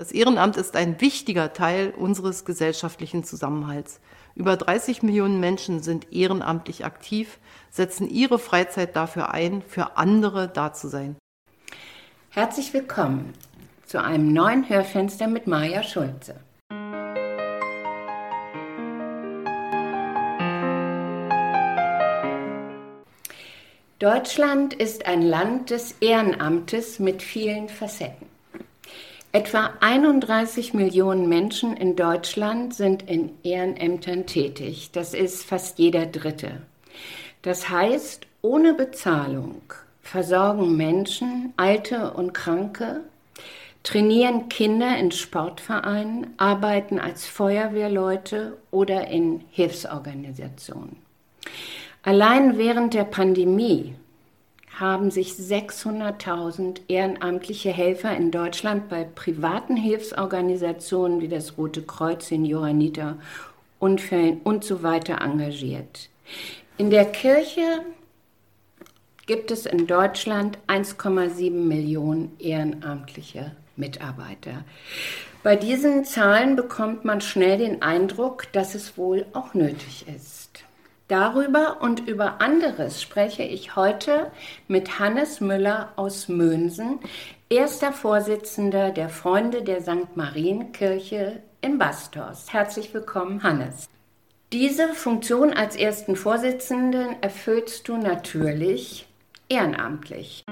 [0.00, 4.00] Das Ehrenamt ist ein wichtiger Teil unseres gesellschaftlichen Zusammenhalts.
[4.34, 7.38] Über 30 Millionen Menschen sind ehrenamtlich aktiv,
[7.68, 11.16] setzen ihre Freizeit dafür ein, für andere da zu sein.
[12.30, 13.34] Herzlich willkommen
[13.84, 16.36] zu einem neuen Hörfenster mit Maja Schulze.
[23.98, 28.29] Deutschland ist ein Land des Ehrenamtes mit vielen Facetten.
[29.32, 34.90] Etwa 31 Millionen Menschen in Deutschland sind in Ehrenämtern tätig.
[34.90, 36.62] Das ist fast jeder Dritte.
[37.42, 39.62] Das heißt, ohne Bezahlung
[40.02, 43.02] versorgen Menschen, Alte und Kranke,
[43.84, 50.96] trainieren Kinder in Sportvereinen, arbeiten als Feuerwehrleute oder in Hilfsorganisationen.
[52.02, 53.94] Allein während der Pandemie
[54.80, 62.46] haben sich 600.000 ehrenamtliche Helfer in Deutschland bei privaten Hilfsorganisationen wie das Rote Kreuz, den
[62.46, 63.18] Johanniter,
[63.78, 66.08] Unfällen und so weiter engagiert.
[66.78, 67.82] In der Kirche
[69.26, 74.64] gibt es in Deutschland 1,7 Millionen ehrenamtliche Mitarbeiter.
[75.42, 80.49] Bei diesen Zahlen bekommt man schnell den Eindruck, dass es wohl auch nötig ist.
[81.10, 84.30] Darüber und über anderes spreche ich heute
[84.68, 87.00] mit Hannes Müller aus Mönsen,
[87.48, 90.14] erster Vorsitzender der Freunde der St.
[90.14, 92.52] Marienkirche in Bastos.
[92.52, 93.88] Herzlich willkommen, Hannes.
[94.52, 99.08] Diese Funktion als ersten Vorsitzenden erfüllst du natürlich
[99.48, 100.44] ehrenamtlich.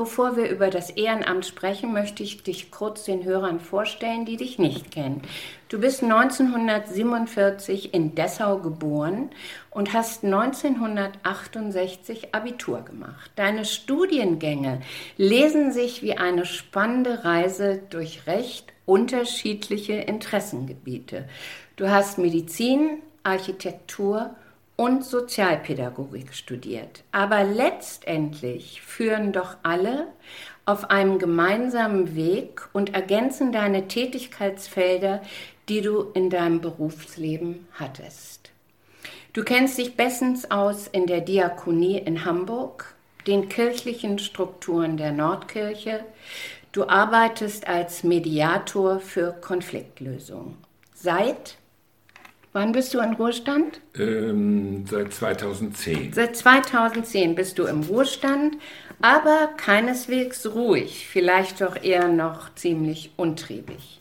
[0.00, 4.58] Bevor wir über das Ehrenamt sprechen, möchte ich dich kurz den Hörern vorstellen, die dich
[4.58, 5.20] nicht kennen.
[5.68, 9.28] Du bist 1947 in Dessau geboren
[9.70, 13.30] und hast 1968 Abitur gemacht.
[13.36, 14.80] Deine Studiengänge
[15.18, 21.28] lesen sich wie eine spannende Reise durch recht unterschiedliche Interessengebiete.
[21.76, 24.34] Du hast Medizin, Architektur
[24.80, 27.04] und Sozialpädagogik studiert.
[27.12, 30.06] Aber letztendlich führen doch alle
[30.64, 35.20] auf einem gemeinsamen Weg und ergänzen deine Tätigkeitsfelder,
[35.68, 38.52] die du in deinem Berufsleben hattest.
[39.34, 42.94] Du kennst dich bestens aus in der Diakonie in Hamburg,
[43.26, 46.06] den kirchlichen Strukturen der Nordkirche.
[46.72, 50.56] Du arbeitest als Mediator für Konfliktlösung.
[50.94, 51.58] Seit
[52.52, 53.80] Wann bist du in Ruhestand?
[53.96, 56.12] Ähm, seit 2010.
[56.12, 58.56] Seit 2010 bist du im Ruhestand,
[59.00, 64.00] aber keineswegs ruhig, vielleicht doch eher noch ziemlich untriebig.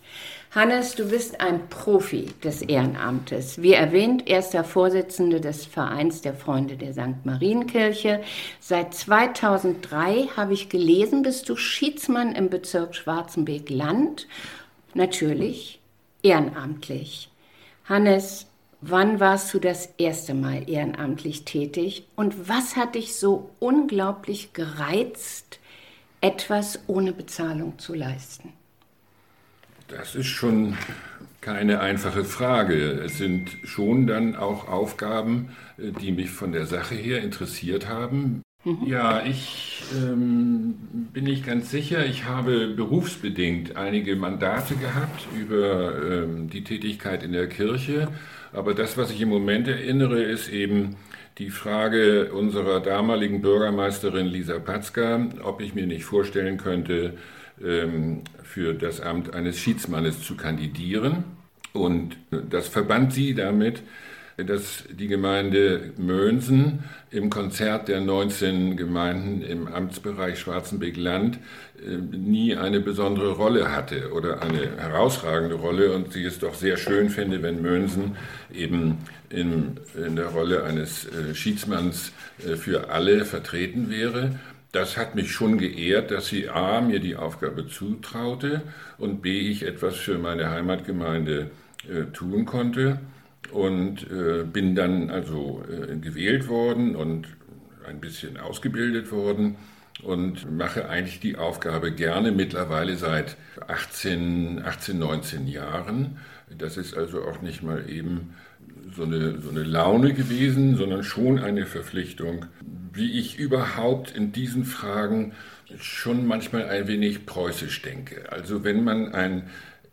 [0.51, 3.61] Hannes, du bist ein Profi des Ehrenamtes.
[3.61, 7.23] Wie erwähnt, erster Vorsitzende des Vereins der Freunde der St.
[7.23, 8.21] Marienkirche.
[8.59, 14.27] Seit 2003 habe ich gelesen, bist du Schiedsmann im Bezirk Schwarzenberg-Land.
[14.95, 15.79] Natürlich
[16.23, 17.28] ehrenamtlich.
[17.89, 18.45] Hannes,
[18.81, 25.59] wann warst du das erste Mal ehrenamtlich tätig und was hat dich so unglaublich gereizt,
[26.22, 28.53] etwas ohne Bezahlung zu leisten?
[29.88, 30.77] Das ist schon
[31.41, 32.91] keine einfache Frage.
[33.01, 38.44] Es sind schon dann auch Aufgaben, äh, die mich von der Sache her interessiert haben.
[38.65, 38.85] Mhm.
[38.85, 40.75] Ja, ich ähm,
[41.13, 42.05] bin nicht ganz sicher.
[42.05, 48.09] Ich habe berufsbedingt einige Mandate gehabt über ähm, die Tätigkeit in der Kirche.
[48.51, 50.97] Aber das, was ich im Moment erinnere, ist eben
[51.37, 57.13] die Frage unserer damaligen Bürgermeisterin Lisa Patzka, ob ich mir nicht vorstellen könnte,
[57.63, 61.23] ähm, für das Amt eines Schiedsmannes zu kandidieren.
[61.71, 63.83] Und das verband sie damit,
[64.44, 71.39] dass die Gemeinde Mönsen im Konzert der 19 Gemeinden im Amtsbereich Schwarzenberg-Land
[71.85, 76.77] äh, nie eine besondere Rolle hatte oder eine herausragende Rolle und sie es doch sehr
[76.77, 78.17] schön finde, wenn Mönsen
[78.53, 82.11] eben in, in der Rolle eines äh, Schiedsmanns
[82.45, 84.39] äh, für alle vertreten wäre.
[84.71, 88.62] Das hat mich schon geehrt, dass sie A mir die Aufgabe zutraute
[89.00, 91.50] und B ich etwas für meine Heimatgemeinde
[92.13, 93.00] tun konnte
[93.51, 97.28] und äh, bin dann also äh, gewählt worden und
[97.88, 99.56] ein bisschen ausgebildet worden
[100.04, 103.38] und mache eigentlich die Aufgabe gerne mittlerweile seit
[103.68, 106.18] 18, 18 19 Jahren.
[106.57, 108.34] Das ist also auch nicht mal eben
[108.96, 112.46] so eine, so eine Laune gewesen, sondern schon eine Verpflichtung,
[112.94, 115.34] wie ich überhaupt in diesen Fragen
[115.80, 118.31] schon manchmal ein wenig preußisch denke.
[118.31, 119.44] Also wenn man ein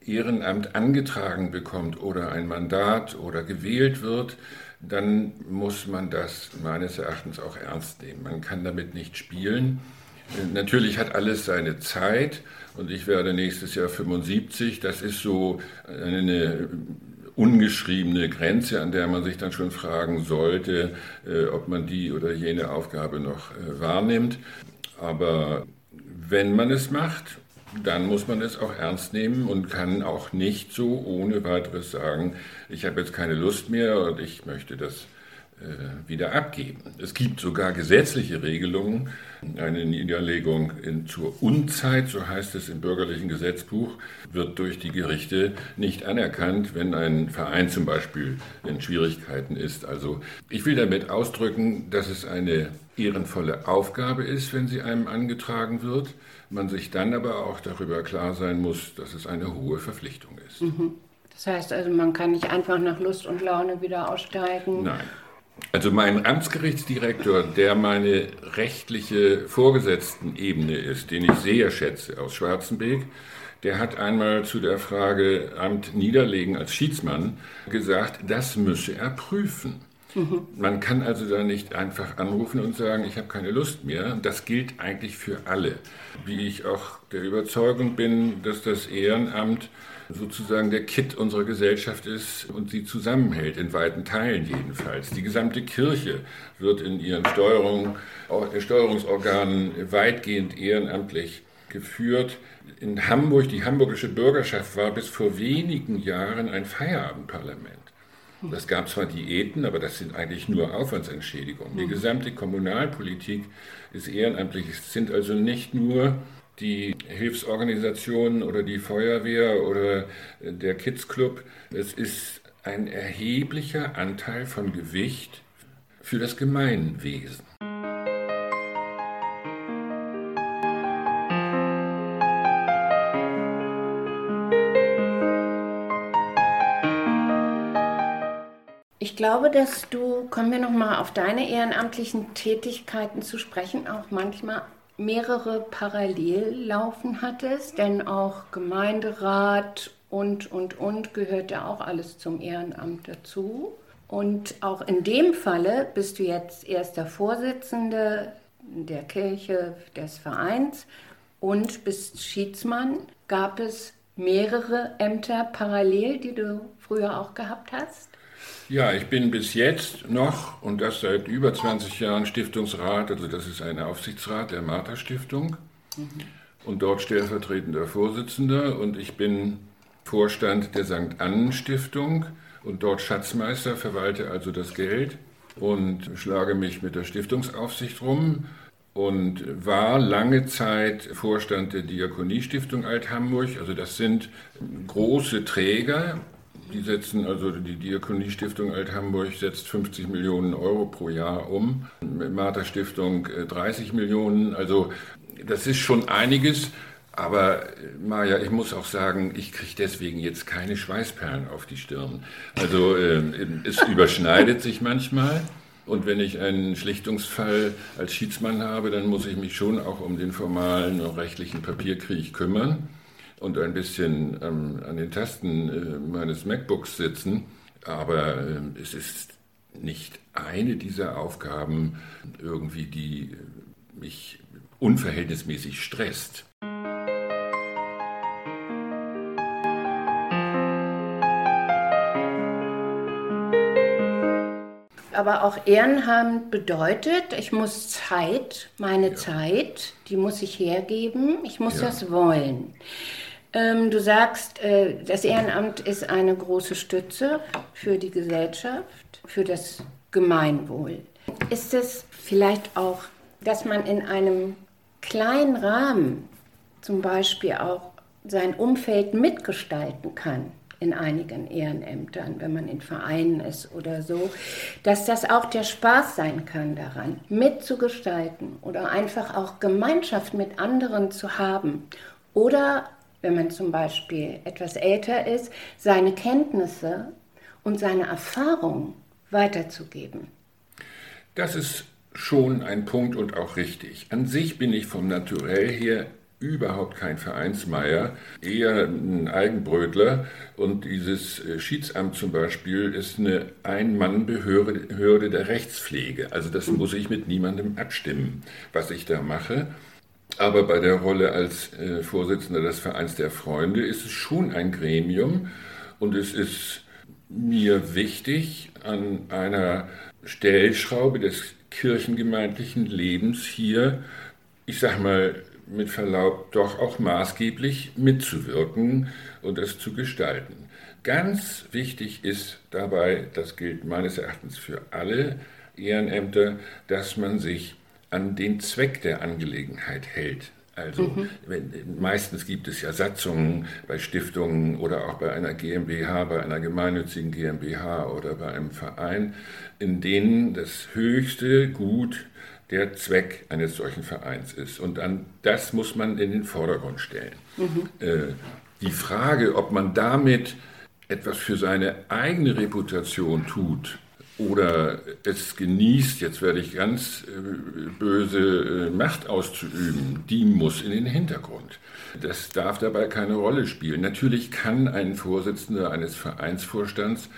[0.09, 4.37] Ehrenamt angetragen bekommt oder ein Mandat oder gewählt wird,
[4.81, 8.23] dann muss man das meines Erachtens auch ernst nehmen.
[8.23, 9.81] Man kann damit nicht spielen.
[10.53, 12.43] Natürlich hat alles seine Zeit
[12.77, 14.81] und ich werde nächstes Jahr 75.
[14.81, 16.69] Das ist so eine
[17.37, 20.95] ungeschriebene Grenze, an der man sich dann schon fragen sollte,
[21.27, 24.39] äh, ob man die oder jene Aufgabe noch äh, wahrnimmt.
[24.99, 27.39] Aber wenn man es macht,
[27.83, 32.35] dann muss man es auch ernst nehmen und kann auch nicht so ohne weiteres sagen,
[32.69, 35.07] ich habe jetzt keine Lust mehr und ich möchte das
[35.61, 36.83] äh, wieder abgeben.
[36.99, 39.09] Es gibt sogar gesetzliche Regelungen,
[39.57, 43.91] eine Niederlegung in, zur Unzeit, so heißt es im bürgerlichen Gesetzbuch,
[44.31, 49.87] wird durch die Gerichte nicht anerkannt, wenn ein Verein zum Beispiel in Schwierigkeiten ist.
[49.87, 50.21] Also
[50.51, 52.69] ich will damit ausdrücken, dass es eine
[52.99, 56.13] ehrenvolle Aufgabe ist, wenn sie einem angetragen wird,
[56.51, 60.63] man sich dann aber auch darüber klar sein muss, dass es eine hohe Verpflichtung ist.
[60.63, 60.95] Mhm.
[61.33, 64.85] Das heißt also, man kann nicht einfach nach Lust und Laune wieder aussteigen.
[64.85, 65.05] Nein.
[65.73, 73.07] Also mein Amtsgerichtsdirektor, der meine rechtliche Vorgesetztenebene ist, den ich sehr schätze aus Schwarzenbeek,
[73.63, 77.39] der hat einmal zu der Frage Amt niederlegen als Schiedsmann
[77.71, 79.81] gesagt, das müsse er prüfen.
[80.57, 84.19] Man kann also da nicht einfach anrufen und sagen, ich habe keine Lust mehr.
[84.23, 85.79] Das gilt eigentlich für alle.
[86.25, 89.69] Wie ich auch der Überzeugung bin, dass das Ehrenamt
[90.09, 95.11] sozusagen der Kit unserer Gesellschaft ist und sie zusammenhält, in weiten Teilen jedenfalls.
[95.11, 96.21] Die gesamte Kirche
[96.59, 97.97] wird in ihren Steuerung,
[98.59, 102.39] Steuerungsorganen weitgehend ehrenamtlich geführt.
[102.81, 107.86] In Hamburg, die hamburgische Bürgerschaft war bis vor wenigen Jahren ein Feierabendparlament.
[108.51, 111.77] Das gab zwar Diäten, aber das sind eigentlich nur Aufwandsentschädigungen.
[111.77, 113.45] Die gesamte Kommunalpolitik
[113.93, 114.69] ist ehrenamtlich.
[114.69, 116.17] Es sind also nicht nur
[116.61, 120.07] die Hilfsorganisationen oder die Feuerwehr oder
[120.41, 121.43] der Kids Club.
[121.73, 125.43] Es ist ein erheblicher Anteil von Gewicht
[126.01, 127.45] für das Gemeinwesen.
[139.17, 144.61] Ich glaube, dass du, kommen wir nochmal auf deine ehrenamtlichen Tätigkeiten zu sprechen, auch manchmal
[144.99, 152.43] mehrere parallel laufen hattest, denn auch Gemeinderat und, und, und gehört ja auch alles zum
[152.43, 153.73] Ehrenamt dazu.
[154.07, 160.85] Und auch in dem Falle bist du jetzt erster Vorsitzende der Kirche des Vereins
[161.41, 162.99] und bist Schiedsmann.
[163.29, 168.11] Gab es mehrere Ämter parallel, die du früher auch gehabt hast?
[168.69, 173.47] Ja, ich bin bis jetzt noch, und das seit über 20 Jahren, Stiftungsrat, also das
[173.47, 175.57] ist ein Aufsichtsrat der Martha Stiftung
[175.97, 176.09] mhm.
[176.65, 179.59] und dort stellvertretender Vorsitzender und ich bin
[180.05, 181.19] Vorstand der St.
[181.21, 182.27] Annen Stiftung
[182.65, 185.17] und dort Schatzmeister, verwalte also das Geld
[185.61, 188.47] und schlage mich mit der Stiftungsaufsicht rum
[188.95, 193.51] und war lange Zeit Vorstand der Diakoniestiftung Alt-Hamburg.
[193.61, 194.29] Also das sind
[194.87, 196.21] große Träger,
[196.73, 203.29] die setzen, also die Diakoniestiftung Alt-Hamburg setzt 50 Millionen Euro pro Jahr um, Martha Stiftung
[203.49, 204.55] 30 äh, Millionen.
[204.55, 204.93] Also
[205.45, 206.71] das ist schon einiges.
[207.13, 207.65] Aber
[208.07, 212.23] Maja, ich muss auch sagen, ich kriege deswegen jetzt keine Schweißperlen auf die Stirn.
[212.57, 213.23] Also äh,
[213.65, 215.43] es überschneidet sich manchmal.
[215.87, 220.19] Und wenn ich einen Schlichtungsfall als Schiedsmann habe, dann muss ich mich schon auch um
[220.19, 222.89] den formalen und rechtlichen Papierkrieg kümmern
[223.41, 227.45] und ein bisschen ähm, an den Tasten äh, meines MacBooks sitzen.
[227.85, 229.35] Aber äh, es ist
[229.75, 232.01] nicht eine dieser Aufgaben
[232.41, 234.41] irgendwie, die äh, mich
[234.79, 236.45] unverhältnismäßig stresst.
[245.17, 249.15] aber auch Ehrenamt bedeutet, ich muss Zeit, meine ja.
[249.15, 251.87] Zeit, die muss ich hergeben, ich muss ja.
[251.87, 252.75] das wollen.
[253.53, 257.41] Ähm, du sagst, äh, das Ehrenamt ist eine große Stütze
[257.73, 261.01] für die Gesellschaft, für das Gemeinwohl.
[261.51, 263.05] Ist es vielleicht auch,
[263.41, 264.57] dass man in einem
[265.01, 266.29] kleinen Rahmen
[266.81, 267.91] zum Beispiel auch
[268.25, 270.53] sein Umfeld mitgestalten kann?
[270.79, 274.31] in einigen Ehrenämtern, wenn man in Vereinen ist oder so,
[274.83, 281.11] dass das auch der Spaß sein kann daran, mitzugestalten oder einfach auch Gemeinschaft mit anderen
[281.11, 281.89] zu haben
[282.35, 282.91] oder
[283.23, 287.13] wenn man zum Beispiel etwas älter ist, seine Kenntnisse
[287.63, 288.95] und seine Erfahrungen
[289.31, 290.29] weiterzugeben.
[291.35, 294.07] Das ist schon ein Punkt und auch richtig.
[294.11, 296.07] An sich bin ich vom Naturell her
[296.39, 300.27] überhaupt kein Vereinsmeier, eher ein Eigenbrötler.
[300.57, 306.33] Und dieses äh, Schiedsamt zum Beispiel ist eine Ein-Mann-Behörde der Rechtspflege.
[306.33, 308.43] Also das muss ich mit niemandem abstimmen,
[308.73, 309.69] was ich da mache.
[310.39, 314.71] Aber bei der Rolle als äh, Vorsitzender des Vereins der Freunde ist es schon ein
[314.71, 315.51] Gremium
[315.99, 316.83] und es ist
[317.29, 319.89] mir wichtig, an einer
[320.25, 324.05] Stellschraube des kirchengemeindlichen Lebens hier,
[324.67, 329.09] ich sag mal mit Verlaub, doch auch maßgeblich mitzuwirken
[329.43, 330.55] und es zu gestalten.
[331.03, 335.41] Ganz wichtig ist dabei, das gilt meines Erachtens für alle
[335.77, 337.77] Ehrenämter, dass man sich
[338.17, 340.51] an den Zweck der Angelegenheit hält.
[340.75, 341.29] Also mhm.
[341.47, 341.71] wenn,
[342.01, 347.31] meistens gibt es ja Satzungen bei Stiftungen oder auch bei einer GmbH, bei einer gemeinnützigen
[347.31, 349.35] GmbH oder bei einem Verein,
[349.79, 352.27] in denen das höchste Gut
[352.71, 354.81] der Zweck eines solchen Vereins ist.
[354.81, 357.37] Und an das muss man in den Vordergrund stellen.
[357.57, 357.89] Mhm.
[358.01, 358.35] Äh,
[358.81, 360.57] die Frage, ob man damit
[361.09, 363.99] etwas für seine eigene Reputation tut,
[364.39, 370.91] oder es genießt, jetzt werde ich ganz äh, böse, äh, Macht auszuüben, die muss in
[370.91, 371.79] den Hintergrund.
[372.21, 374.03] Das darf dabei keine Rolle spielen.
[374.03, 377.31] Natürlich kann ein Vorsitzender eines Vereinsvorstands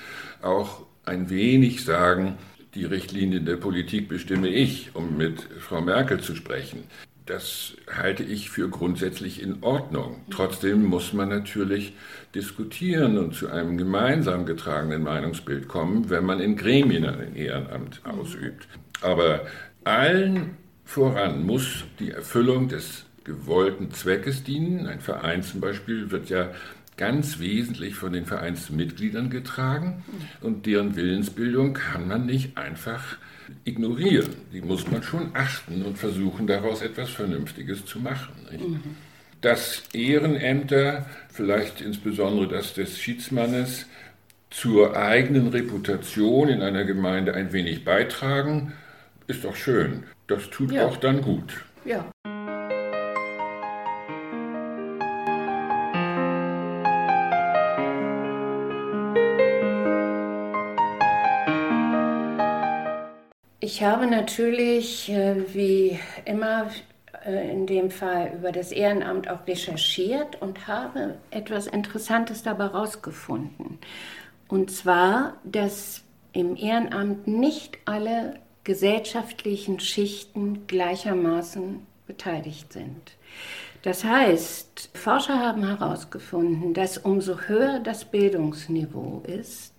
[0.43, 2.39] auch ein wenig sagen,
[2.75, 6.85] die Richtlinien der Politik bestimme ich, um mit Frau Merkel zu sprechen.
[7.29, 10.23] Das halte ich für grundsätzlich in Ordnung.
[10.31, 11.93] Trotzdem muss man natürlich
[12.35, 18.67] diskutieren und zu einem gemeinsam getragenen Meinungsbild kommen, wenn man in Gremien ein Ehrenamt ausübt.
[19.03, 19.43] Aber
[19.85, 20.57] allen
[20.87, 24.87] voran muss die Erfüllung des gewollten Zweckes dienen.
[24.87, 26.49] Ein Verein zum Beispiel wird ja
[26.99, 30.05] ganz wesentlich von den Vereinsmitgliedern getragen
[30.43, 33.17] und deren Willensbildung kann man nicht einfach
[33.65, 34.29] ignorieren.
[34.53, 38.35] Die muss man schon achten und versuchen, daraus etwas Vernünftiges zu machen.
[38.51, 38.81] Mhm.
[39.41, 43.87] Dass Ehrenämter, vielleicht insbesondere das des Schiedsmannes,
[44.51, 48.73] zur eigenen Reputation in einer Gemeinde ein wenig beitragen,
[49.27, 50.05] ist doch schön.
[50.27, 50.87] Das tut ja.
[50.87, 51.65] auch dann gut.
[51.85, 52.11] Ja.
[63.71, 66.71] Ich habe natürlich, äh, wie immer
[67.27, 73.79] äh, in dem Fall, über das Ehrenamt auch recherchiert und habe etwas Interessantes dabei herausgefunden.
[74.49, 83.19] Und zwar, dass im Ehrenamt nicht alle gesellschaftlichen Schichten gleichermaßen beteiligt sind.
[83.83, 89.75] Das heißt, Forscher haben herausgefunden, dass umso höher das Bildungsniveau ist,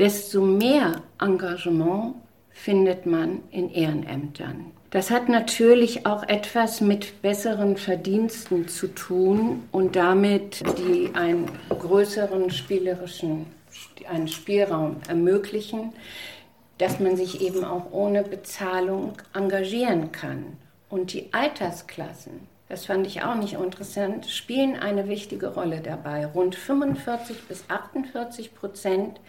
[0.00, 2.16] desto mehr Engagement
[2.62, 4.72] findet man in Ehrenämtern.
[4.90, 12.50] Das hat natürlich auch etwas mit besseren Verdiensten zu tun und damit die einen größeren
[12.50, 13.46] spielerischen
[14.08, 15.92] einen Spielraum ermöglichen,
[16.78, 20.56] dass man sich eben auch ohne Bezahlung engagieren kann.
[20.88, 26.24] Und die Altersklassen, das fand ich auch nicht interessant, spielen eine wichtige Rolle dabei.
[26.24, 29.20] Rund 45 bis 48 Prozent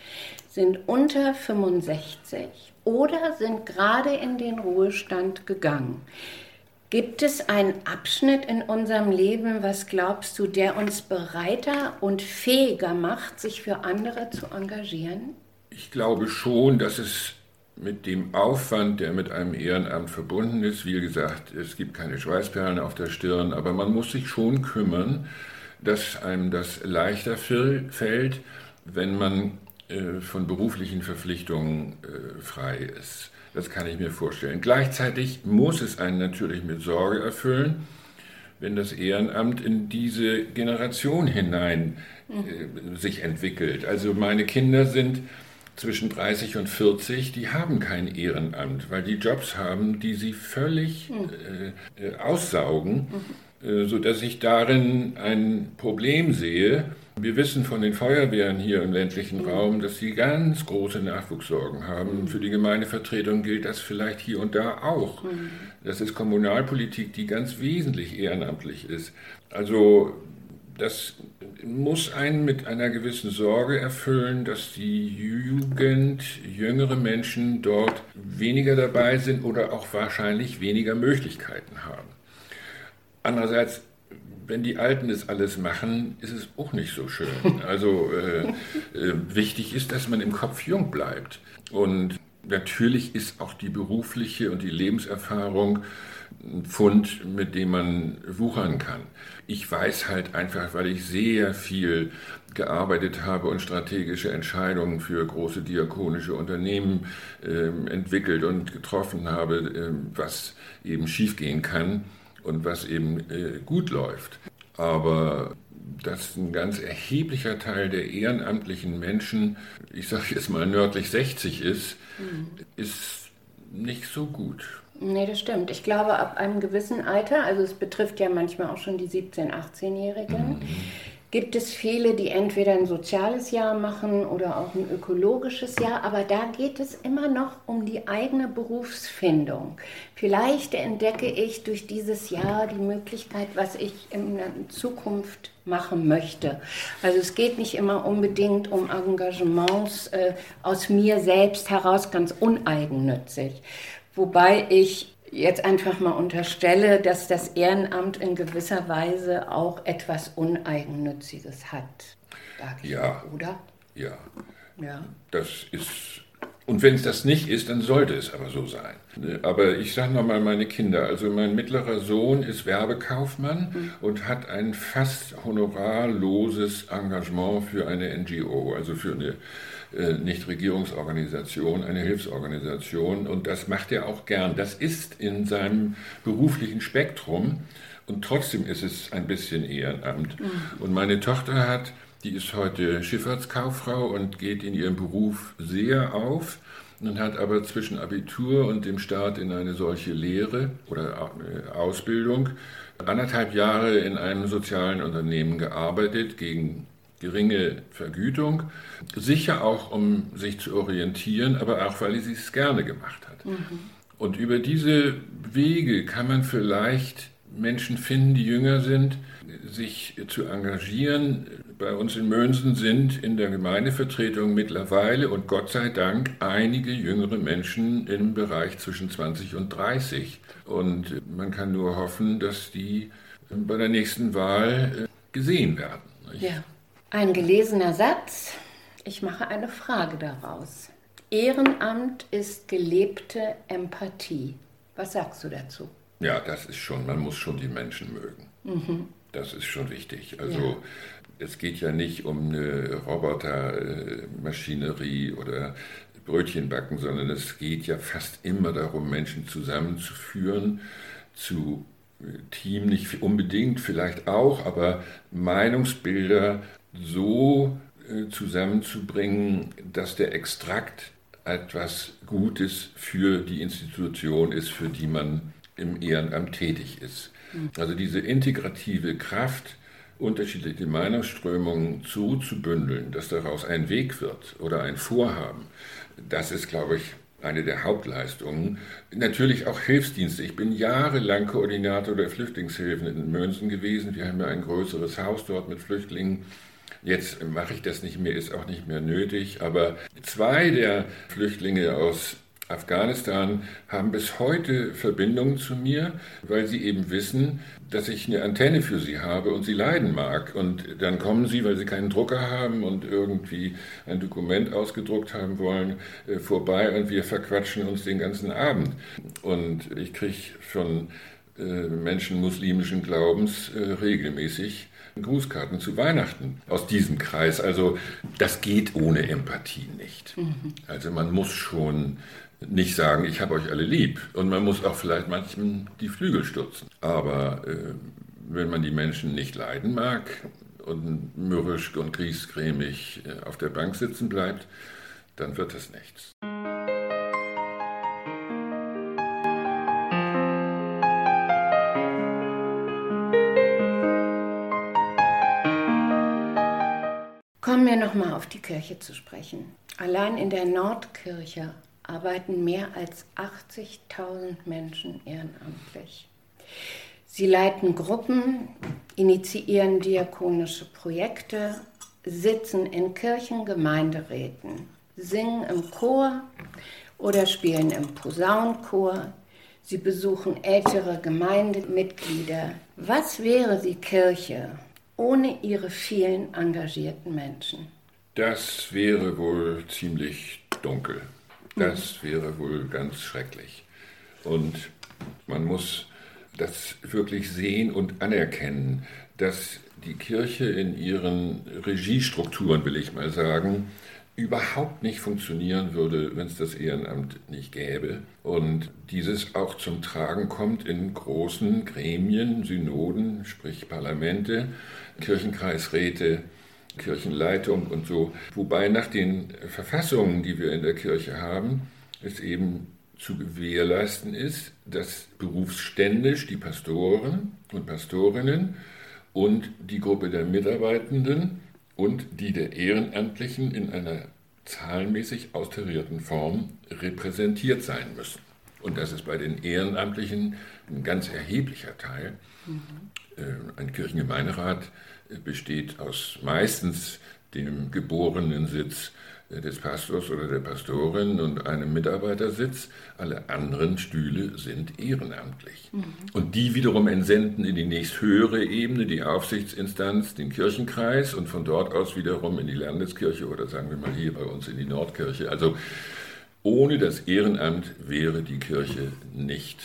[0.47, 2.47] sind unter 65
[2.83, 6.01] oder sind gerade in den Ruhestand gegangen.
[6.91, 12.93] Gibt es einen Abschnitt in unserem Leben, was glaubst du, der uns bereiter und fähiger
[12.93, 15.35] macht, sich für andere zu engagieren?
[15.71, 17.33] Ich glaube schon, dass es
[17.81, 22.77] mit dem Aufwand, der mit einem Ehrenamt verbunden ist, wie gesagt, es gibt keine Schweißperlen
[22.77, 25.27] auf der Stirn, aber man muss sich schon kümmern,
[25.81, 28.41] dass einem das leichter fällt,
[28.85, 29.57] wenn man
[29.89, 33.31] äh, von beruflichen Verpflichtungen äh, frei ist.
[33.55, 34.61] Das kann ich mir vorstellen.
[34.61, 37.87] Gleichzeitig muss es einen natürlich mit Sorge erfüllen,
[38.59, 41.97] wenn das Ehrenamt in diese Generation hinein
[42.29, 43.85] äh, sich entwickelt.
[43.85, 45.23] Also meine Kinder sind
[45.81, 51.09] zwischen 30 und 40, die haben kein Ehrenamt, weil die Jobs haben, die sie völlig
[51.09, 51.29] hm.
[51.97, 53.07] äh, äh, aussaugen,
[53.63, 56.85] äh, sodass ich darin ein Problem sehe,
[57.19, 59.49] wir wissen von den Feuerwehren hier im ländlichen mhm.
[59.49, 62.21] Raum, dass sie ganz große Nachwuchssorgen haben.
[62.21, 62.27] Mhm.
[62.27, 65.23] Für die Gemeindevertretung gilt das vielleicht hier und da auch.
[65.83, 69.13] Das ist Kommunalpolitik, die ganz wesentlich ehrenamtlich ist.
[69.49, 70.15] Also
[70.81, 71.13] das
[71.63, 79.19] muss einen mit einer gewissen Sorge erfüllen, dass die Jugend, jüngere Menschen dort weniger dabei
[79.19, 82.07] sind oder auch wahrscheinlich weniger Möglichkeiten haben.
[83.23, 83.81] Andererseits
[84.47, 87.29] wenn die Alten das alles machen, ist es auch nicht so schön.
[87.65, 88.49] Also äh,
[88.97, 91.39] äh, wichtig ist, dass man im Kopf jung bleibt.
[91.71, 95.83] Und natürlich ist auch die berufliche und die Lebenserfahrung
[96.43, 99.01] ein Pfund, mit dem man wuchern kann.
[99.47, 102.11] Ich weiß halt einfach, weil ich sehr viel
[102.53, 107.05] gearbeitet habe und strategische Entscheidungen für große diakonische Unternehmen
[107.43, 112.03] äh, entwickelt und getroffen habe, äh, was eben schiefgehen kann
[112.43, 114.39] und was eben äh, gut läuft.
[114.77, 115.55] Aber
[116.03, 119.57] dass ein ganz erheblicher Teil der ehrenamtlichen Menschen,
[119.93, 122.47] ich sage jetzt mal nördlich 60 ist, mhm.
[122.75, 123.29] ist
[123.71, 124.80] nicht so gut.
[125.03, 125.71] Nee, das stimmt.
[125.71, 129.49] Ich glaube, ab einem gewissen Alter, also es betrifft ja manchmal auch schon die 17-,
[129.49, 130.61] 18-Jährigen, mhm
[131.31, 136.23] gibt es viele, die entweder ein soziales Jahr machen oder auch ein ökologisches Jahr, aber
[136.23, 139.77] da geht es immer noch um die eigene Berufsfindung.
[140.13, 146.59] Vielleicht entdecke ich durch dieses Jahr die Möglichkeit, was ich in der Zukunft machen möchte.
[147.01, 153.61] Also es geht nicht immer unbedingt um Engagements äh, aus mir selbst heraus ganz uneigennützig.
[154.13, 161.71] Wobei ich jetzt einfach mal unterstelle, dass das Ehrenamt in gewisser Weise auch etwas Uneigennütziges
[161.71, 162.17] hat.
[162.83, 163.23] Ja.
[163.33, 163.59] Oder?
[163.95, 164.17] Ja.
[164.77, 165.03] Ja.
[165.31, 166.21] Das ist.
[166.67, 168.95] Und wenn es das nicht ist, dann sollte es aber so sein.
[169.41, 171.05] Aber ich sage nochmal meine Kinder.
[171.05, 173.93] Also mein mittlerer Sohn ist Werbekaufmann mhm.
[173.99, 179.35] und hat ein fast honorarloses Engagement für eine NGO, also für eine
[179.93, 183.27] Nichtregierungsorganisation, eine Hilfsorganisation.
[183.27, 184.55] Und das macht er auch gern.
[184.55, 187.59] Das ist in seinem beruflichen Spektrum.
[188.07, 190.39] Und trotzdem ist es ein bisschen Ehrenamt.
[190.39, 190.51] Mhm.
[190.79, 191.93] Und meine Tochter hat,
[192.23, 196.59] die ist heute Schifffahrtskauffrau und geht in ihrem Beruf sehr auf
[196.99, 202.49] und hat aber zwischen Abitur und dem Start in eine solche Lehre oder äh, Ausbildung
[203.07, 206.87] anderthalb Jahre in einem sozialen Unternehmen gearbeitet gegen
[207.21, 208.63] geringe Vergütung,
[209.15, 213.45] sicher auch um sich zu orientieren, aber auch weil sie es gerne gemacht hat.
[213.45, 213.79] Mhm.
[214.17, 215.15] Und über diese
[215.53, 219.17] Wege kann man vielleicht Menschen finden, die jünger sind,
[219.67, 221.47] sich zu engagieren.
[221.77, 227.37] Bei uns in Mönsen sind in der Gemeindevertretung mittlerweile und Gott sei Dank einige jüngere
[227.37, 230.39] Menschen im Bereich zwischen 20 und 30.
[230.65, 233.11] Und man kann nur hoffen, dass die
[233.49, 236.01] bei der nächsten Wahl äh, gesehen werden.
[236.39, 236.63] Ja.
[237.13, 238.53] Ein gelesener Satz.
[239.03, 240.87] Ich mache eine Frage daraus.
[241.29, 244.55] Ehrenamt ist gelebte Empathie.
[244.95, 245.89] Was sagst du dazu?
[246.21, 248.47] Ja, das ist schon, man muss schon die Menschen mögen.
[248.63, 249.09] Mhm.
[249.33, 250.39] Das ist schon wichtig.
[250.39, 250.77] Also ja.
[251.39, 255.75] es geht ja nicht um eine Robotermaschinerie oder
[256.25, 260.79] Brötchen backen, sondern es geht ja fast immer darum, Menschen zusammenzuführen,
[261.33, 261.83] zu
[262.51, 266.61] Team nicht unbedingt, vielleicht auch, aber Meinungsbilder
[266.93, 267.77] so
[268.09, 271.11] äh, zusammenzubringen, dass der Extrakt
[271.45, 277.31] etwas Gutes für die Institution ist, für die man im Ehrenamt tätig ist.
[277.51, 277.71] Hm.
[277.77, 279.77] Also diese integrative Kraft,
[280.19, 285.65] unterschiedliche Meinungsströmungen so zu bündeln, dass daraus ein Weg wird oder ein Vorhaben,
[286.29, 287.03] das ist, glaube ich,
[287.41, 288.77] eine der Hauptleistungen.
[289.15, 290.43] Natürlich auch Hilfsdienste.
[290.43, 294.15] Ich bin jahrelang Koordinator der Flüchtlingshilfen in Mönsen gewesen.
[294.15, 296.45] Wir haben ja ein größeres Haus dort mit Flüchtlingen
[297.03, 299.61] Jetzt mache ich das nicht mehr, ist auch nicht mehr nötig.
[299.61, 302.37] Aber zwei der Flüchtlinge aus
[302.71, 307.59] Afghanistan haben bis heute Verbindungen zu mir, weil sie eben wissen,
[307.89, 310.55] dass ich eine Antenne für sie habe und sie leiden mag.
[310.55, 315.57] Und dann kommen sie, weil sie keinen Drucker haben und irgendwie ein Dokument ausgedruckt haben
[315.57, 315.95] wollen,
[316.27, 318.91] äh, vorbei und wir verquatschen uns den ganzen Abend.
[319.41, 321.09] Und ich kriege von
[321.59, 324.87] äh, Menschen muslimischen Glaubens äh, regelmäßig
[325.19, 327.59] Grußkarten zu Weihnachten aus diesem Kreis.
[327.59, 327.97] Also
[328.37, 330.37] das geht ohne Empathie nicht.
[330.37, 330.73] Mhm.
[330.87, 332.17] Also man muss schon
[332.67, 334.19] nicht sagen, ich habe euch alle lieb.
[334.33, 336.87] Und man muss auch vielleicht manchmal die Flügel stürzen.
[337.01, 337.93] Aber äh,
[338.49, 340.29] wenn man die Menschen nicht leiden mag
[340.85, 344.67] und mürrisch und griesgrämig äh, auf der Bank sitzen bleibt,
[345.35, 346.31] dann wird es nichts.
[357.91, 359.75] Wir nochmal auf die Kirche zu sprechen.
[359.97, 361.73] Allein in der Nordkirche
[362.03, 366.29] arbeiten mehr als 80.000 Menschen ehrenamtlich.
[367.25, 368.69] Sie leiten Gruppen,
[369.17, 371.81] initiieren diakonische Projekte,
[372.23, 376.43] sitzen in Kirchengemeinderäten, singen im Chor
[377.17, 379.33] oder spielen im Posaunenchor.
[379.83, 382.71] Sie besuchen ältere Gemeindemitglieder.
[382.95, 384.79] Was wäre die Kirche
[385.17, 387.87] ohne ihre vielen engagierten Menschen?
[388.35, 391.21] Das wäre wohl ziemlich dunkel.
[391.75, 393.83] Das wäre wohl ganz schrecklich.
[394.43, 394.89] Und
[395.47, 396.07] man muss
[396.57, 403.91] das wirklich sehen und anerkennen, dass die Kirche in ihren Regiestrukturen, will ich mal sagen,
[404.41, 408.23] überhaupt nicht funktionieren würde, wenn es das Ehrenamt nicht gäbe.
[408.43, 414.69] Und dieses auch zum Tragen kommt in großen Gremien, Synoden, sprich Parlamente,
[415.19, 416.43] Kirchenkreisräte,
[416.97, 418.33] Kirchenleitung und so.
[418.55, 421.83] Wobei nach den Verfassungen, die wir in der Kirche haben,
[422.23, 422.87] es eben
[423.19, 428.75] zu gewährleisten ist, dass berufsständisch die Pastoren und Pastorinnen
[429.33, 431.59] und die Gruppe der Mitarbeitenden
[432.01, 434.23] und die der Ehrenamtlichen in einer
[434.65, 438.41] zahlenmäßig austarierten Form repräsentiert sein müssen.
[438.81, 440.55] Und das ist bei den Ehrenamtlichen
[440.89, 442.39] ein ganz erheblicher Teil.
[442.65, 443.71] Mhm.
[443.75, 444.91] Ein Kirchengemeinderat
[445.43, 447.19] besteht aus meistens
[447.53, 449.11] dem geborenen Sitz
[449.59, 452.87] des Pastors oder der Pastorin und einem Mitarbeitersitz.
[453.17, 455.89] Alle anderen Stühle sind ehrenamtlich.
[455.91, 456.03] Mhm.
[456.31, 461.93] Und die wiederum entsenden in die nächsthöhere Ebene, die Aufsichtsinstanz, den Kirchenkreis und von dort
[461.93, 465.49] aus wiederum in die Landeskirche oder sagen wir mal hier bei uns in die Nordkirche.
[465.49, 465.75] Also
[466.63, 469.77] ohne das Ehrenamt wäre die Kirche nicht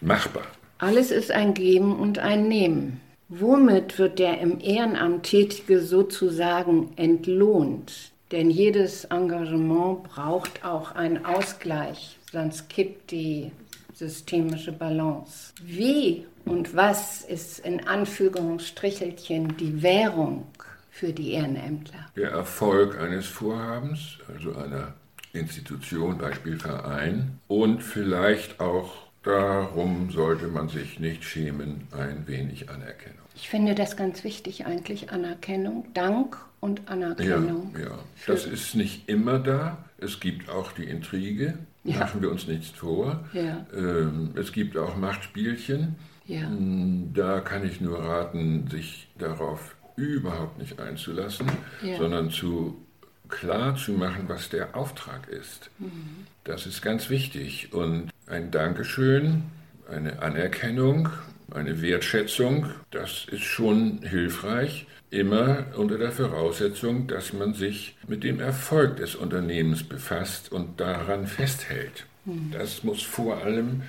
[0.00, 0.46] machbar.
[0.78, 3.00] Alles ist ein Geben und ein Nehmen.
[3.28, 8.13] Womit wird der im Ehrenamt Tätige sozusagen entlohnt?
[8.32, 13.52] Denn jedes Engagement braucht auch einen Ausgleich, sonst kippt die
[13.92, 15.52] systemische Balance.
[15.62, 20.46] Wie und was ist in Anführungsstrichelchen die Währung
[20.90, 22.06] für die Ehrenämtler?
[22.16, 24.94] Der Erfolg eines Vorhabens, also einer
[25.32, 33.23] Institution, Beispiel Verein, und vielleicht auch darum sollte man sich nicht schämen, ein wenig Anerkennung.
[33.34, 37.74] Ich finde das ganz wichtig eigentlich, Anerkennung, Dank und Anerkennung.
[37.74, 37.98] Ja, ja.
[38.26, 39.84] das ist nicht immer da.
[39.98, 41.98] Es gibt auch die Intrige, ja.
[41.98, 43.24] machen wir uns nichts vor.
[43.32, 43.66] Ja.
[43.74, 45.96] Ähm, es gibt auch Machtspielchen.
[46.26, 46.42] Ja.
[46.42, 51.46] Hm, da kann ich nur raten, sich darauf überhaupt nicht einzulassen,
[51.82, 51.98] ja.
[51.98, 52.84] sondern zu
[53.28, 55.70] klar zu machen, was der Auftrag ist.
[55.78, 56.26] Mhm.
[56.44, 57.72] Das ist ganz wichtig.
[57.72, 59.44] Und ein Dankeschön,
[59.88, 61.08] eine Anerkennung,
[61.52, 68.40] eine Wertschätzung, das ist schon hilfreich, immer unter der Voraussetzung, dass man sich mit dem
[68.40, 72.06] Erfolg des Unternehmens befasst und daran festhält.
[72.24, 72.50] Mhm.
[72.52, 73.82] Das muss vor allem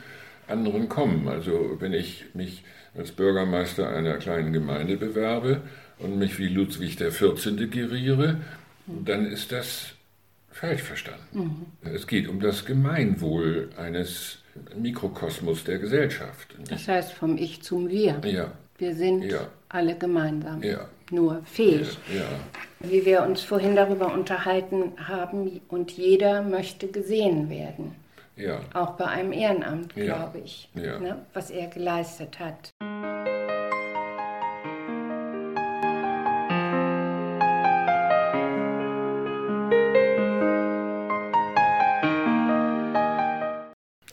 [0.47, 1.27] anderen kommen.
[1.27, 2.63] Also wenn ich mich
[2.95, 5.61] als Bürgermeister einer kleinen Gemeinde bewerbe
[5.97, 7.69] und mich wie Ludwig XIV.
[7.71, 8.37] geriere,
[8.85, 9.05] mhm.
[9.05, 9.94] dann ist das
[10.55, 11.67] falsch verstanden.
[11.83, 11.93] Mhm.
[11.93, 14.39] Es geht um das Gemeinwohl eines
[14.75, 16.55] Mikrokosmos der Gesellschaft.
[16.69, 18.21] Das heißt vom Ich zum Wir.
[18.23, 18.51] Ja.
[18.77, 19.47] Wir sind ja.
[19.69, 20.63] alle gemeinsam.
[20.63, 20.87] Ja.
[21.11, 21.97] Nur fähig.
[22.13, 22.89] Ja.
[22.89, 27.95] Wie wir uns vorhin darüber unterhalten haben, und jeder möchte gesehen werden.
[28.37, 28.61] Ja.
[28.73, 32.71] Auch bei einem Ehrenamt, glaube ich, ne, was er geleistet hat.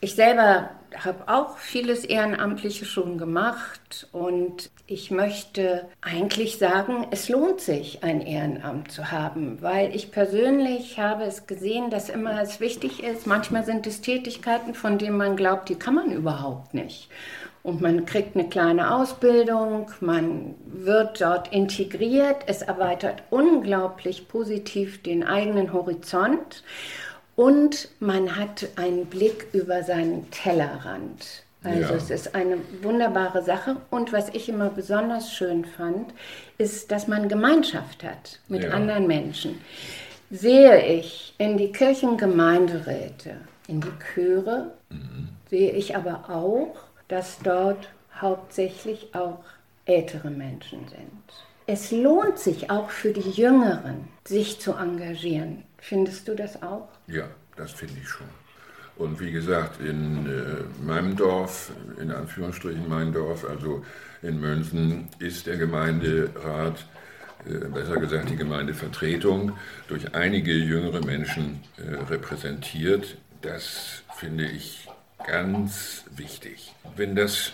[0.04, 7.60] Ich selber habe auch vieles Ehrenamtliche schon gemacht und ich möchte eigentlich sagen, es lohnt
[7.60, 13.00] sich, ein Ehrenamt zu haben, weil ich persönlich habe es gesehen, dass immer es wichtig
[13.00, 13.28] ist.
[13.28, 17.08] Manchmal sind es Tätigkeiten, von denen man glaubt, die kann man überhaupt nicht.
[17.62, 25.22] Und man kriegt eine kleine Ausbildung, man wird dort integriert, es erweitert unglaublich positiv den
[25.22, 26.64] eigenen Horizont.
[27.36, 31.44] Und man hat einen Blick über seinen Tellerrand.
[31.64, 31.90] Also ja.
[31.94, 33.76] es ist eine wunderbare Sache.
[33.90, 36.12] Und was ich immer besonders schön fand,
[36.58, 38.70] ist, dass man Gemeinschaft hat mit ja.
[38.70, 39.60] anderen Menschen.
[40.30, 43.36] Sehe ich in die Kirchengemeinderäte,
[43.68, 45.28] in die Chöre, mhm.
[45.50, 46.74] sehe ich aber auch,
[47.08, 47.88] dass dort
[48.20, 49.44] hauptsächlich auch
[49.84, 51.22] ältere Menschen sind.
[51.66, 55.64] Es lohnt sich auch für die Jüngeren, sich zu engagieren.
[55.82, 56.88] Findest du das auch?
[57.08, 58.28] Ja, das finde ich schon.
[58.96, 63.84] Und wie gesagt, in äh, meinem Dorf, in Anführungsstrichen mein Dorf, also
[64.22, 66.86] in Mönsen, ist der Gemeinderat,
[67.46, 73.16] äh, besser gesagt die Gemeindevertretung, durch einige jüngere Menschen äh, repräsentiert.
[73.40, 74.88] Das finde ich
[75.26, 76.74] ganz wichtig.
[76.94, 77.52] Wenn das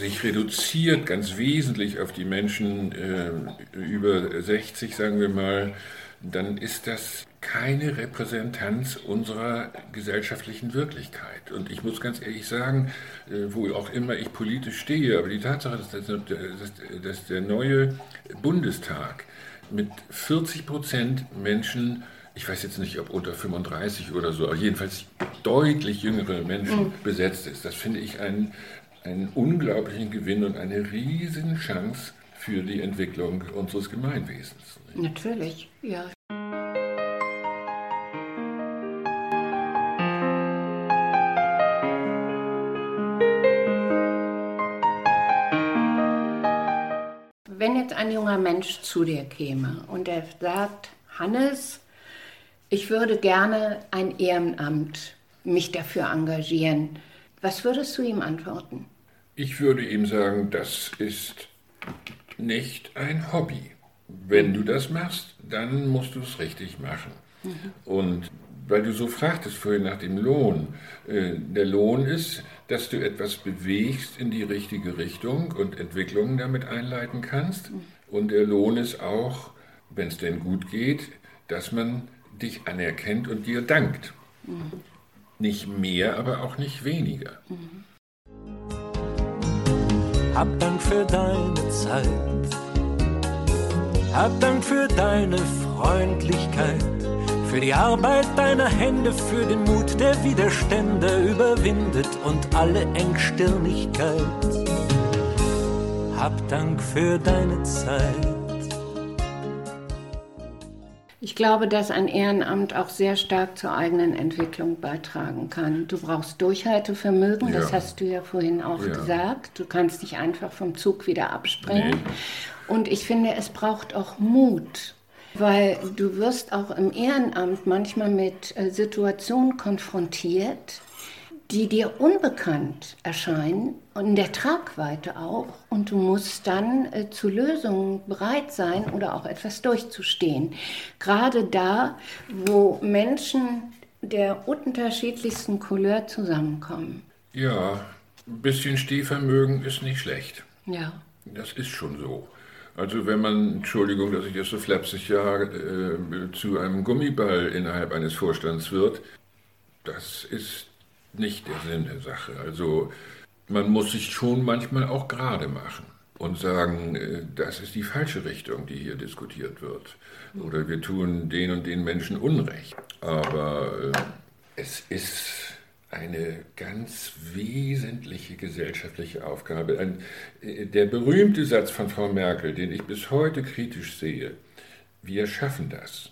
[0.00, 3.30] sich reduziert ganz wesentlich auf die Menschen äh,
[3.72, 5.74] über 60, sagen wir mal,
[6.20, 11.52] dann ist das keine Repräsentanz unserer gesellschaftlichen Wirklichkeit.
[11.52, 12.90] Und ich muss ganz ehrlich sagen,
[13.30, 16.06] äh, wo auch immer ich politisch stehe, aber die Tatsache, dass, das,
[17.02, 17.98] dass der neue
[18.42, 19.24] Bundestag
[19.70, 22.02] mit 40 Prozent Menschen,
[22.34, 25.04] ich weiß jetzt nicht, ob unter 35 oder so, aber jedenfalls
[25.44, 26.92] deutlich jüngere Menschen mhm.
[27.04, 28.52] besetzt ist, das finde ich ein,
[29.04, 34.80] einen unglaublichen Gewinn und eine riesen Chance für die Entwicklung unseres Gemeinwesens.
[34.94, 36.10] Natürlich, ja.
[47.66, 51.80] Wenn jetzt ein junger Mensch zu dir käme und er sagt, Hannes,
[52.68, 57.00] ich würde gerne ein Ehrenamt mich dafür engagieren.
[57.40, 58.86] Was würdest du ihm antworten?
[59.34, 61.48] Ich würde ihm sagen, das ist
[62.38, 63.72] nicht ein Hobby.
[64.06, 67.10] Wenn du das machst, dann musst du es richtig machen.
[67.42, 67.72] Mhm.
[67.84, 68.30] Und
[68.68, 70.68] weil du so fragtest vorhin nach dem Lohn,
[71.08, 76.66] äh, der Lohn ist, dass du etwas bewegst in die richtige Richtung und Entwicklungen damit
[76.66, 77.70] einleiten kannst.
[77.70, 77.82] Mhm.
[78.08, 79.50] Und der Lohn ist auch,
[79.90, 81.08] wenn es denn gut geht,
[81.48, 82.08] dass man
[82.40, 84.12] dich anerkennt und dir dankt.
[84.44, 84.72] Mhm.
[85.38, 87.40] Nicht mehr, aber auch nicht weniger.
[87.48, 87.84] Mhm.
[90.34, 92.08] Hab Dank für deine Zeit.
[94.12, 96.84] Hab Dank für deine Freundlichkeit.
[97.56, 104.20] Für die Arbeit deiner Hände, für den Mut, der Widerstände überwindet und alle Engstirnigkeit.
[106.18, 108.28] Hab Dank für deine Zeit.
[111.22, 115.88] Ich glaube, dass ein Ehrenamt auch sehr stark zur eigenen Entwicklung beitragen kann.
[115.88, 117.60] Du brauchst Durchhaltevermögen, ja.
[117.60, 118.92] das hast du ja vorhin auch ja.
[118.92, 119.58] gesagt.
[119.58, 122.02] Du kannst nicht einfach vom Zug wieder abspringen.
[122.04, 122.68] Nee.
[122.68, 124.95] Und ich finde, es braucht auch Mut,
[125.38, 130.80] weil du wirst auch im Ehrenamt manchmal mit äh, Situationen konfrontiert,
[131.50, 135.46] die dir unbekannt erscheinen und in der Tragweite auch.
[135.68, 140.54] Und du musst dann äh, zu Lösungen bereit sein oder auch etwas durchzustehen.
[140.98, 147.02] Gerade da, wo Menschen der unterschiedlichsten Couleur zusammenkommen.
[147.32, 147.84] Ja,
[148.26, 150.44] ein bisschen Stehvermögen ist nicht schlecht.
[150.66, 150.92] Ja.
[151.24, 152.26] Das ist schon so.
[152.76, 155.96] Also wenn man, Entschuldigung, dass ich jetzt so flapsig ja, äh,
[156.32, 159.00] zu einem Gummiball innerhalb eines Vorstands wird,
[159.84, 160.66] das ist
[161.14, 162.32] nicht der Sinn der Sache.
[162.44, 162.92] Also
[163.48, 165.86] man muss sich schon manchmal auch gerade machen
[166.18, 169.96] und sagen, äh, das ist die falsche Richtung, die hier diskutiert wird.
[170.38, 172.76] Oder wir tun den und den Menschen Unrecht.
[173.00, 173.92] Aber äh,
[174.56, 175.45] es ist
[175.90, 179.78] eine ganz wesentliche gesellschaftliche Aufgabe.
[179.78, 179.98] Ein,
[180.40, 184.32] äh, der berühmte Satz von Frau Merkel, den ich bis heute kritisch sehe,
[185.02, 186.10] wir schaffen das,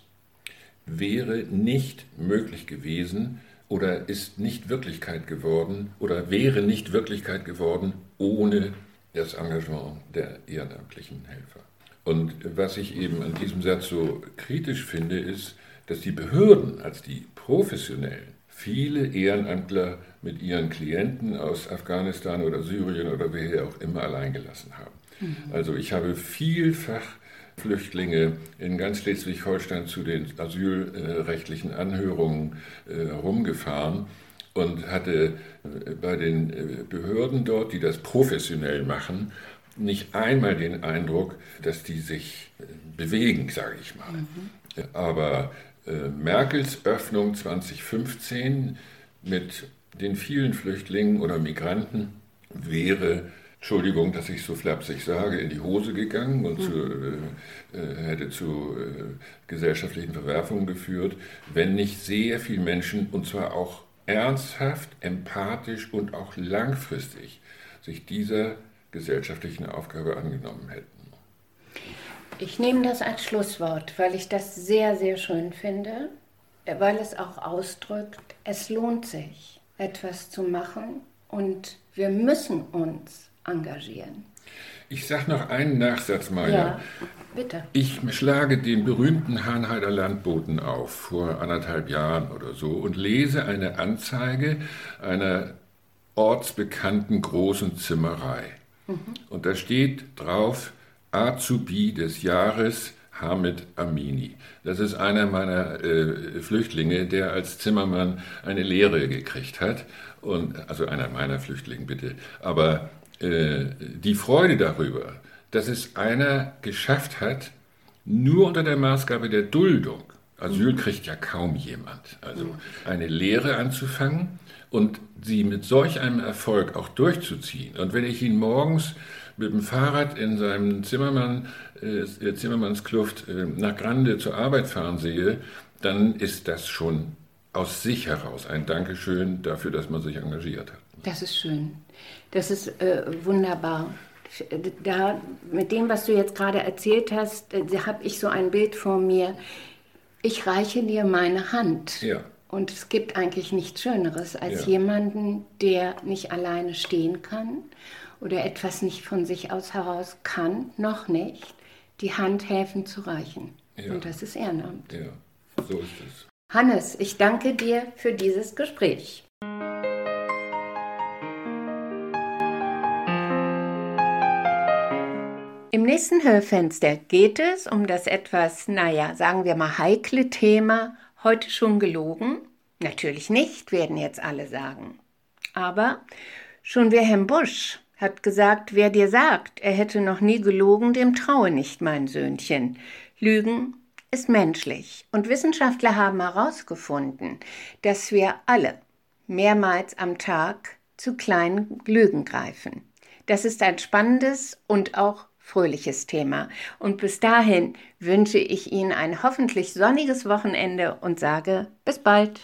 [0.85, 8.73] wäre nicht möglich gewesen, oder ist nicht Wirklichkeit geworden oder wäre nicht Wirklichkeit geworden ohne
[9.13, 11.61] das Engagement der ehrenamtlichen Helfer.
[12.03, 15.55] Und was ich eben an diesem Satz so kritisch finde, ist,
[15.87, 18.34] dass die Behörden als die professionellen
[18.65, 24.71] viele Ehrenamtler mit ihren Klienten aus Afghanistan oder Syrien oder woher auch immer allein gelassen
[24.75, 24.95] haben.
[25.19, 25.53] Mhm.
[25.53, 27.03] Also ich habe vielfach
[27.57, 32.57] Flüchtlinge in ganz Schleswig-Holstein zu den asylrechtlichen Anhörungen
[32.89, 34.07] äh, rumgefahren
[34.55, 39.31] und hatte äh, bei den äh, Behörden dort, die das professionell machen,
[39.77, 42.49] nicht einmal den Eindruck, dass die sich
[42.97, 44.11] bewegen, sage ich mal.
[44.11, 44.83] Mhm.
[44.93, 45.51] Aber
[45.85, 48.77] äh, Merkels Öffnung 2015
[49.23, 49.67] mit
[49.99, 52.13] den vielen Flüchtlingen oder Migranten
[52.49, 53.31] wäre
[53.65, 58.29] Entschuldigung, dass ich so flapsig sage, in die Hose gegangen und zu, äh, äh, hätte
[58.29, 59.03] zu äh,
[59.47, 61.15] gesellschaftlichen Verwerfungen geführt,
[61.51, 67.41] wenn nicht sehr viele Menschen, und zwar auch ernsthaft, empathisch und auch langfristig,
[67.81, 68.57] sich dieser
[68.91, 70.85] gesellschaftlichen Aufgabe angenommen hätten.
[72.39, 76.09] Ich nehme das als Schlusswort, weil ich das sehr, sehr schön finde,
[76.65, 84.25] weil es auch ausdrückt, es lohnt sich, etwas zu machen und wir müssen uns engagieren.
[84.89, 86.55] Ich sage noch einen Nachsatz, Maja.
[86.55, 86.79] Ja,
[87.35, 87.63] bitte.
[87.73, 93.79] Ich schlage den berühmten Hahnheider Landboten auf, vor anderthalb Jahren oder so, und lese eine
[93.79, 94.57] Anzeige
[95.01, 95.53] einer
[96.15, 98.43] ortsbekannten großen Zimmerei.
[98.87, 98.99] Mhm.
[99.29, 100.71] Und da steht drauf,
[101.15, 104.35] Azubi des Jahres Hamid Amini.
[104.63, 109.85] Das ist einer meiner äh, Flüchtlinge, der als Zimmermann eine Lehre gekriegt hat.
[110.21, 112.15] Und, also einer meiner Flüchtlinge, bitte.
[112.41, 115.13] Aber äh, die Freude darüber,
[115.51, 117.51] dass es einer geschafft hat,
[118.03, 120.03] nur unter der Maßgabe der Duldung,
[120.37, 126.75] Asyl kriegt ja kaum jemand, also eine Lehre anzufangen und sie mit solch einem Erfolg
[126.75, 127.77] auch durchzuziehen.
[127.77, 128.95] Und wenn ich ihn morgens
[129.37, 131.47] mit dem Fahrrad in seinem Zimmermann,
[131.81, 135.39] äh, Zimmermannskluft äh, nach Grande zur Arbeit fahren sehe,
[135.81, 137.13] dann ist das schon
[137.53, 140.79] aus sich heraus ein Dankeschön dafür, dass man sich engagiert hat.
[141.03, 141.73] Das ist schön.
[142.31, 143.93] Das ist äh, wunderbar.
[144.83, 145.21] Da,
[145.51, 148.97] mit dem, was du jetzt gerade erzählt hast, äh, habe ich so ein Bild vor
[148.97, 149.35] mir.
[150.21, 152.01] Ich reiche dir meine Hand.
[152.01, 152.21] Ja.
[152.49, 154.71] Und es gibt eigentlich nichts Schöneres als Ja.
[154.73, 157.63] jemanden, der nicht alleine stehen kann
[158.19, 161.55] oder etwas nicht von sich aus heraus kann, noch nicht,
[162.01, 163.53] die Hand helfen zu reichen.
[163.77, 163.93] Ja.
[163.93, 164.91] Und das ist Ehrenamt.
[164.93, 165.11] Ja,
[165.67, 166.27] so ist es.
[166.53, 169.23] Hannes, ich danke dir für dieses Gespräch.
[175.71, 181.49] Im nächsten Hörfenster geht es um das etwas, naja, sagen wir mal heikle Thema, heute
[181.49, 182.47] schon gelogen?
[182.79, 184.99] Natürlich nicht, werden jetzt alle sagen.
[185.53, 186.01] Aber
[186.63, 191.51] schon Wilhelm Busch hat gesagt, wer dir sagt, er hätte noch nie gelogen, dem traue
[191.51, 192.77] nicht, mein Söhnchen.
[193.19, 193.75] Lügen
[194.11, 195.05] ist menschlich.
[195.11, 197.39] Und Wissenschaftler haben herausgefunden,
[197.81, 198.79] dass wir alle
[199.27, 202.83] mehrmals am Tag zu kleinen Lügen greifen.
[203.25, 206.49] Das ist ein spannendes und auch fröhliches Thema.
[206.79, 212.41] Und bis dahin wünsche ich Ihnen ein hoffentlich sonniges Wochenende und sage bis bald.